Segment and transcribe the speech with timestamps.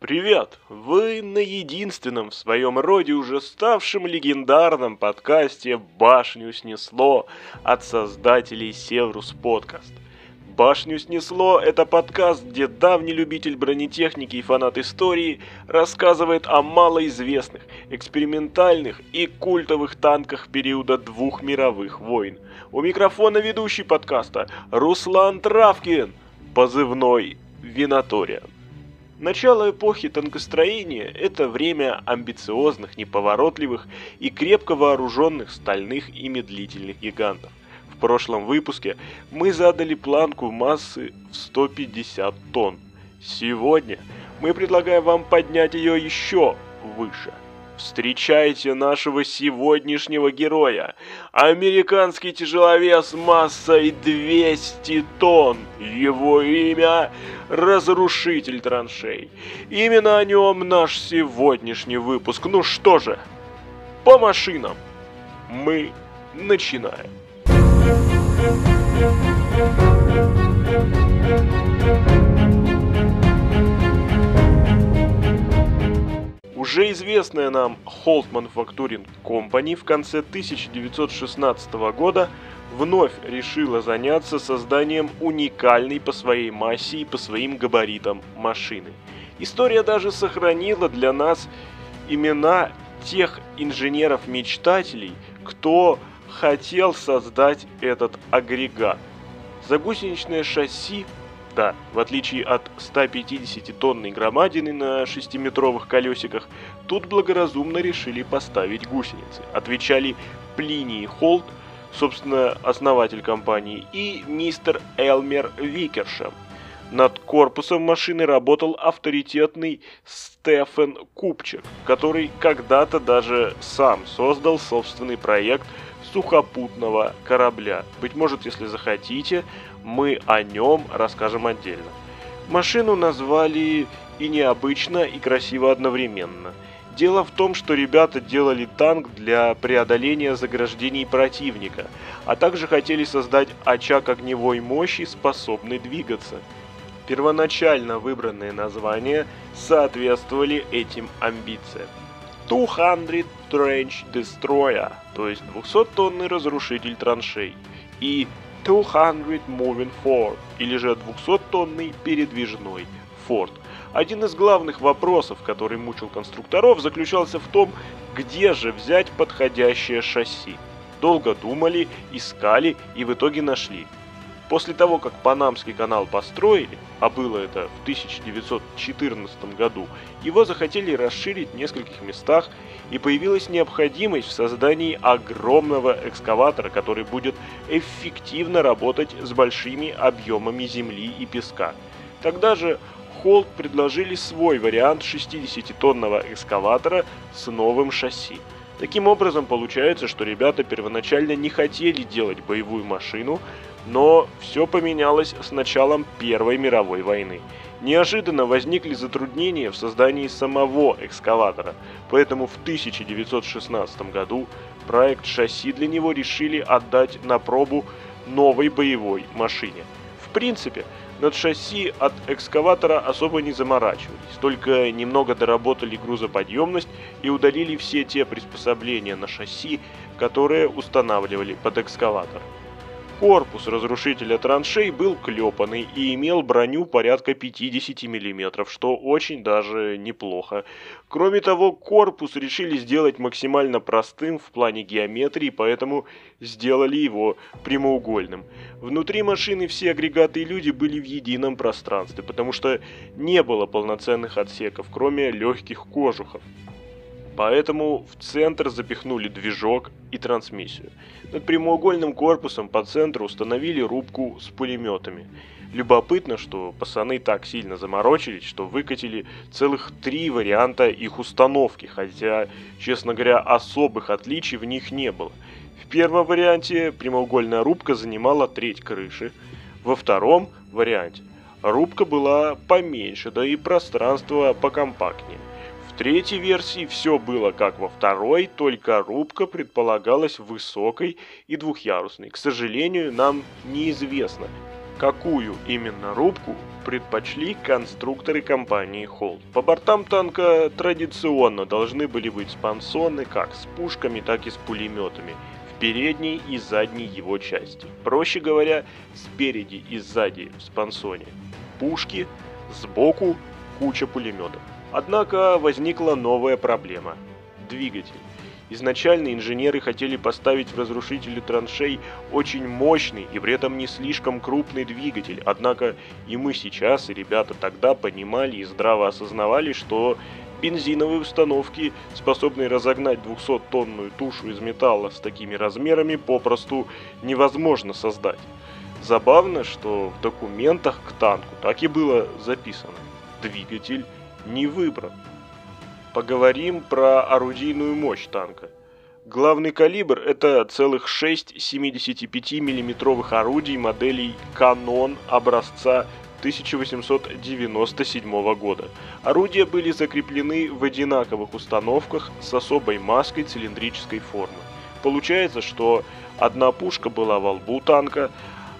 [0.00, 0.58] Привет!
[0.68, 7.26] Вы на единственном в своем роде уже ставшем легендарном подкасте «Башню снесло»
[7.62, 9.92] от создателей Севрус Подкаст.
[10.56, 19.00] «Башню снесло»— это подкаст, где давний любитель бронетехники и фанат истории рассказывает о малоизвестных, экспериментальных
[19.12, 22.38] и культовых танках периода двух мировых войн.
[22.72, 26.12] У микрофона ведущий подкаста Руслан Травкин,
[26.54, 28.50] позывной Винаториан.
[29.18, 33.86] Начало эпохи танкостроения– это время амбициозных, неповоротливых
[34.18, 37.52] и крепко вооруженных стальных и медлительных гигантов.
[38.00, 38.96] Прошлом выпуске
[39.30, 42.78] мы задали планку массы в 150 тонн.
[43.22, 43.98] Сегодня
[44.40, 46.56] мы предлагаем вам поднять ее еще
[46.96, 47.32] выше–
[47.80, 50.94] Встречайте нашего сегодняшнего героя.
[51.32, 55.56] Американский тяжеловес массой 200 тонн.
[55.78, 57.10] Его имя–
[57.48, 59.30] Разрушитель траншей.
[59.70, 62.44] Именно о нем наш сегодняшний выпуск.
[62.44, 63.18] Ну что же,
[64.04, 64.76] по машинам.
[65.48, 65.90] Мы
[66.34, 67.10] начинаем.
[76.56, 82.30] Уже известная нам Holt Manufacturing Company в конце 1916 года
[82.76, 88.92] вновь решила заняться созданием уникальной по своей массе и по своим габаритам машины.
[89.38, 91.48] История даже сохранила для нас
[92.08, 92.72] имена
[93.04, 95.12] тех инженеров-мечтателей,
[95.44, 95.98] кто
[96.30, 98.98] хотел создать этот агрегат.
[99.68, 101.04] Загусеничное шасси
[101.56, 106.48] да, в отличие от 150-тонной громадины на 6-метровых колесиках,
[106.86, 109.42] тут благоразумно решили поставить гусеницы.
[109.52, 110.14] Отвечали
[110.56, 111.44] Плиний Холт,
[111.92, 116.32] собственно, основатель компании, и мистер Элмер Викершем.
[116.92, 125.66] Над корпусом машины работал авторитетный Стефан Купчик, который когда-то даже сам создал собственный проект
[126.12, 127.84] сухопутного корабля.
[128.00, 129.44] Быть может, если захотите,
[129.84, 131.90] мы о нем расскажем отдельно.
[132.48, 133.86] Машину назвали
[134.18, 136.52] и необычно, и красиво одновременно.
[136.96, 141.86] Дело в том, что ребята делали танк для преодоления заграждений противника,
[142.26, 146.36] а также хотели создать очаг огневой мощи, способный двигаться.
[147.06, 151.88] Первоначально выбранные названия соответствовали этим амбициям.
[152.50, 157.54] 200 Trench Destroyer, то есть 200-тонный разрушитель траншей,
[158.00, 158.26] и
[158.64, 160.96] 200 Moving Ford, или же
[161.26, 162.86] 200-тонный передвижной
[163.28, 163.52] Ford.
[163.92, 167.70] Один из главных вопросов, который мучил конструкторов, заключался в том,
[168.16, 170.56] где же взять подходящее шасси.
[171.00, 173.86] Долго думали, искали и в итоге нашли–
[174.50, 179.86] После того, как Панамский канал построили, а было это в 1914 году,
[180.24, 182.50] его захотели расширить в нескольких местах,
[182.90, 187.36] и появилась необходимость в создании огромного экскаватора, который будет
[187.68, 191.72] эффективно работать с большими объемами земли и песка.
[192.20, 192.80] Тогда же
[193.22, 198.40] Холт предложили свой вариант 60-тонного экскаватора с новым шасси.
[198.80, 203.38] Таким образом, получается, что ребята первоначально не хотели делать боевую машину,
[203.90, 207.40] но все поменялось с началом Первой мировой войны.
[207.80, 211.74] Неожиданно возникли затруднения в создании самого экскаватора,
[212.08, 214.46] поэтому в 1916 году
[214.86, 217.84] проект шасси для него решили отдать на пробу
[218.26, 219.82] новой боевой машине.
[220.24, 220.84] В принципе,
[221.20, 226.88] над шасси от экскаватора особо не заморачивались, только немного доработали грузоподъемность
[227.22, 229.80] и удалили все те приспособления на шасси,
[230.16, 232.40] которые устанавливали под экскаватор.
[233.20, 240.64] Корпус разрушителя траншей был клепанный и имел броню порядка 50 мм, что очень даже неплохо.
[241.06, 246.06] Кроме того, корпус решили сделать максимально простым в плане геометрии, поэтому
[246.40, 248.46] сделали его прямоугольным.
[248.80, 252.80] Внутри машины все агрегаты и люди были в едином пространстве, потому что
[253.16, 256.40] не было полноценных отсеков, кроме легких кожухов.
[257.40, 260.90] Поэтому в центр запихнули движок и трансмиссию.
[261.32, 265.26] Над прямоугольным корпусом по центру установили рубку с пулеметами.
[265.72, 272.46] Любопытно, что пацаны так сильно заморочились, что выкатили целых три варианта их установки, хотя,
[272.78, 275.32] честно говоря, особых отличий в них не было.
[275.82, 279.32] В первом варианте прямоугольная рубка занимала треть крыши,
[279.82, 281.22] во втором варианте
[281.62, 285.38] Рубка была поменьше, да и пространство покомпактнее.
[286.00, 292.30] Третьей версии все было как во второй, только рубка предполагалась высокой и двухъярусной.
[292.30, 294.46] К сожалению, нам неизвестно,
[294.96, 296.56] какую именно рубку
[296.86, 299.40] предпочли конструкторы компании Холл.
[299.52, 305.34] По бортам танка традиционно должны были быть спансоны как с пушками, так и с пулеметами
[305.68, 307.86] в передней и задней его части.
[308.04, 311.26] Проще говоря, спереди и сзади в спансоне
[311.78, 312.26] пушки,
[312.72, 313.36] сбоку
[313.78, 314.62] куча пулеметов.
[314.92, 317.16] Однако возникла новая проблема–
[317.68, 318.20] двигатель.
[318.70, 321.98] Изначально инженеры хотели поставить в разрушителе траншей
[322.30, 325.96] очень мощный и при этом не слишком крупный двигатель, однако
[326.28, 330.16] и мы сейчас, и ребята тогда понимали и здраво осознавали, что
[330.62, 336.86] бензиновые установки, способные разогнать 200-тонную тушу из металла с такими размерами, попросту
[337.22, 338.38] невозможно создать.
[339.02, 342.92] Забавно, что в документах к танку так и было записано.
[343.42, 344.04] Двигатель
[344.46, 345.12] не выбран.
[346.12, 348.68] Поговорим про орудийную мощь танка.
[349.26, 356.06] Главный калибр это целых 6 75 миллиметровых орудий моделей «Канон» образца
[356.40, 358.88] 1897 года.
[359.22, 364.56] Орудия были закреплены в одинаковых установках с особой маской цилиндрической формы.
[365.02, 366.02] Получается, что
[366.38, 368.30] одна пушка была во лбу танка,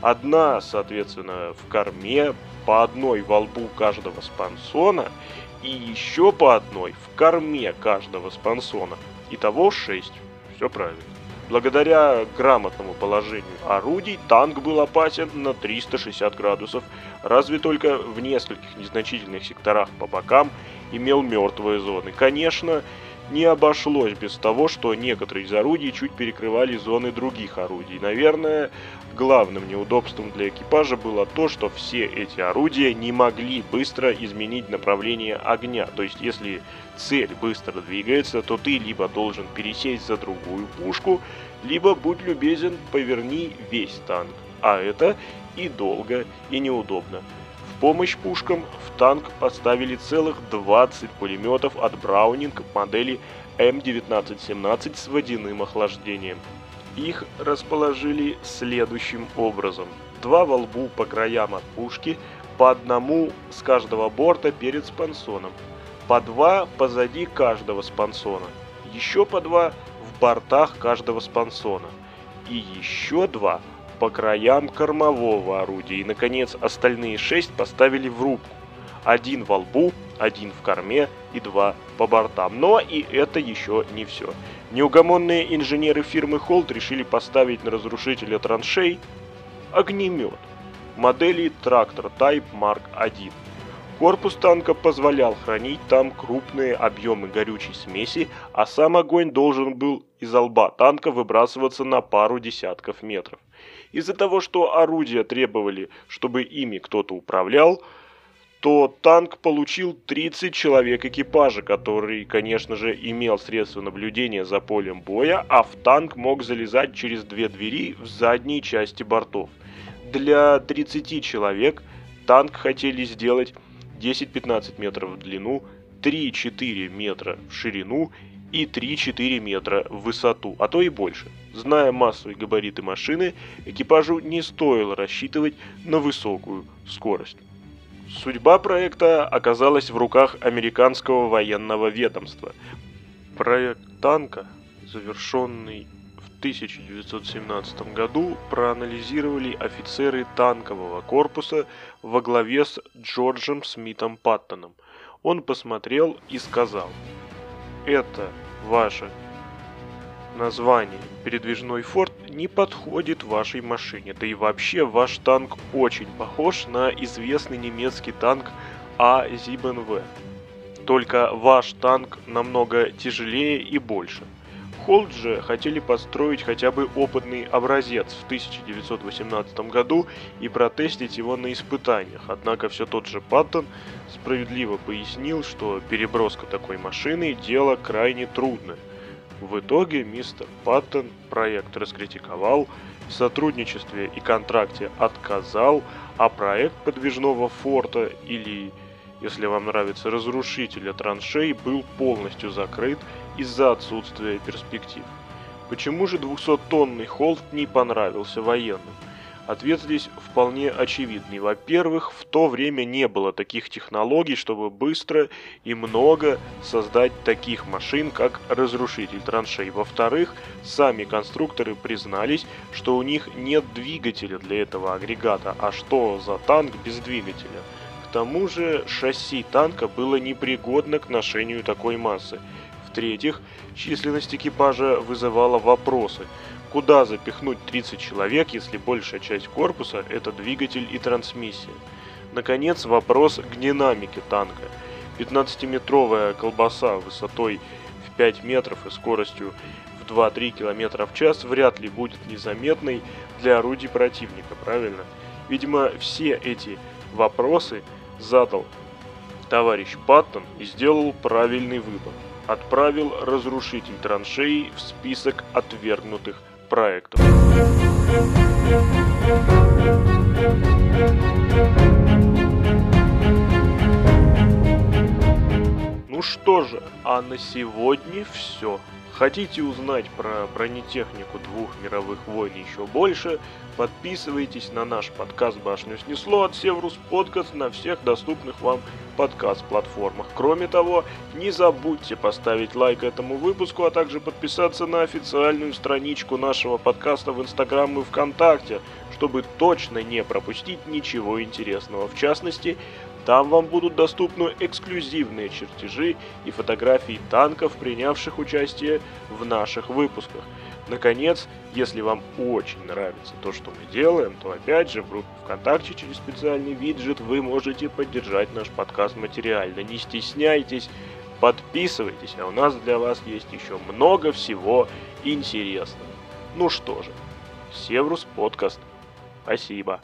[0.00, 2.34] одна, соответственно, в корме,
[2.66, 5.08] по одной во лбу каждого спансона
[5.62, 8.96] и еще по одной в корме каждого спансона.
[9.30, 10.12] Итого 6.
[10.56, 11.02] Все правильно.
[11.48, 16.84] Благодаря грамотному положению орудий танк был опасен на 360 градусов,
[17.24, 20.50] разве только в нескольких незначительных секторах по бокам
[20.92, 22.12] имел мертвые зоны.
[22.12, 22.84] Конечно,
[23.30, 27.98] не обошлось без того, что некоторые из орудий чуть перекрывали зоны других орудий.
[28.00, 28.70] Наверное,
[29.16, 35.36] главным неудобством для экипажа было то, что все эти орудия не могли быстро изменить направление
[35.36, 35.86] огня.
[35.86, 36.62] То есть, если
[36.96, 41.20] цель быстро двигается, то ты либо должен пересесть за другую пушку,
[41.62, 44.30] либо, будь любезен, поверни весь танк.
[44.62, 45.16] А это
[45.56, 47.22] и долго, и неудобно
[47.80, 53.18] помощь пушкам в танк поставили целых 20 пулеметов от Браунинг модели
[53.58, 56.38] М1917 с водяным охлаждением.
[56.96, 59.88] Их расположили следующим образом.
[60.22, 62.18] Два во лбу по краям от пушки,
[62.58, 65.52] по одному с каждого борта перед спансоном,
[66.08, 68.46] по два позади каждого спансона,
[68.92, 69.72] еще по два
[70.02, 71.88] в бортах каждого спансона
[72.50, 73.62] и еще два
[74.00, 78.48] по краям кормового орудия и, наконец, остальные шесть поставили в рубку.
[79.04, 82.58] Один во лбу, один в корме и два по бортам.
[82.58, 84.34] Но и это еще не все.
[84.72, 88.98] Неугомонные инженеры фирмы Холт решили поставить на разрушителя траншей
[89.72, 90.34] огнемет
[90.96, 93.32] модели Трактор Type Mark 1.
[93.98, 100.32] Корпус танка позволял хранить там крупные объемы горючей смеси, а сам огонь должен был из
[100.32, 103.38] лба танка выбрасываться на пару десятков метров.
[103.92, 107.82] Из-за того, что орудия требовали, чтобы ими кто-то управлял,
[108.60, 115.44] то танк получил 30 человек экипажа, который, конечно же, имел средства наблюдения за полем боя,
[115.48, 119.48] а в танк мог залезать через две двери в задней части бортов.
[120.12, 121.82] Для 30 человек
[122.26, 123.54] танк хотели сделать
[123.98, 125.62] 10-15 метров в длину,
[126.02, 128.12] 3-4 метра в ширину
[128.52, 131.30] и 3-4 метра в высоту, а то и больше.
[131.54, 133.34] Зная массу и габариты машины,
[133.66, 135.54] экипажу не стоило рассчитывать
[135.84, 137.38] на высокую скорость.
[138.08, 142.52] Судьба проекта оказалась в руках американского военного ведомства.
[143.36, 144.46] Проект танка,
[144.84, 145.86] завершенный
[146.40, 151.66] 1917 году проанализировали офицеры танкового корпуса
[152.00, 154.72] во главе с Джорджем Смитом Паттоном.
[155.22, 156.88] Он посмотрел и сказал,
[157.86, 158.30] «Это
[158.64, 159.10] ваше
[160.36, 166.90] название передвижной форт не подходит вашей машине, да и вообще ваш танк очень похож на
[166.90, 168.46] известный немецкий танк
[168.98, 170.02] А Зибенв.
[170.86, 174.22] Только ваш танк намного тяжелее и больше.
[174.86, 180.06] Холд же хотели построить хотя бы опытный образец в 1918 году
[180.40, 183.66] и протестить его на испытаниях, однако все тот же Паттон
[184.08, 188.78] справедливо пояснил, что переброска такой машины– дело крайне трудное.
[189.40, 192.66] В итоге мистер Паттон проект раскритиковал,
[193.08, 195.82] в сотрудничестве и контракте отказал,
[196.16, 198.72] а проект подвижного форта или
[199.20, 202.98] если вам нравится разрушителя траншей, был полностью закрыт
[203.36, 205.04] из-за отсутствия перспектив.
[205.68, 208.94] Почему же 200-тонный холд не понравился военным?
[209.46, 211.40] Ответ здесь вполне очевидный.
[211.40, 215.28] Во-первых, в то время не было таких технологий, чтобы быстро
[215.64, 219.70] и много создать таких машин, как разрушитель траншей.
[219.70, 225.56] Во-вторых, сами конструкторы признались, что у них нет двигателя для этого агрегата.
[225.58, 227.62] А что за танк без двигателя?
[228.04, 232.40] К тому же шасси танка было непригодно к ношению такой массы.
[232.90, 233.40] В-третьих,
[233.74, 236.26] численность экипажа вызывала вопросы–
[236.72, 241.74] Куда запихнуть 30 человек, если большая часть корпуса– это двигатель и трансмиссия?
[242.32, 244.62] Наконец, вопрос к динамике танка.
[245.18, 247.60] 15-метровая колбаса высотой
[248.06, 249.52] в 5 метров и скоростью
[250.00, 253.02] в 2-3 км в час вряд ли будет незаметной
[253.40, 255.04] для орудий противника, правильно?
[255.48, 256.78] Видимо, все эти
[257.14, 257.82] вопросы
[258.20, 258.64] задал
[259.48, 262.12] товарищ Паттон и сделал правильный выбор.
[262.46, 267.20] Отправил разрушитель траншеи в список отвергнутых проектов.
[276.08, 278.80] Ну что же, а на сегодня все.
[279.12, 283.38] Хотите узнать про бронетехнику двух мировых войн еще больше?
[283.76, 288.80] Подписывайтесь на наш подкаст «Башню снесло» от Севрус Подкаст на всех доступных вам
[289.16, 290.26] подкаст-платформах.
[290.34, 296.78] Кроме того, не забудьте поставить лайк этому выпуску, а также подписаться на официальную страничку нашего
[296.78, 298.80] подкаста в Инстаграм и ВКонтакте,
[299.12, 302.08] чтобы точно не пропустить ничего интересного.
[302.08, 302.78] В частности,
[303.26, 310.42] там вам будут доступны эксклюзивные чертежи и фотографии танков, принявших участие в наших выпусках.
[310.88, 315.94] Наконец, если вам очень нравится то, что мы делаем, то опять же в группе ВКонтакте
[315.94, 319.80] через специальный виджет вы можете поддержать наш подкаст материально.
[319.82, 320.90] Не стесняйтесь,
[321.40, 324.88] подписывайтесь, а у нас для вас есть еще много всего
[325.22, 326.10] интересного.
[326.56, 327.12] Ну что же,
[327.72, 328.80] Севрус подкаст.
[329.44, 330.00] Спасибо.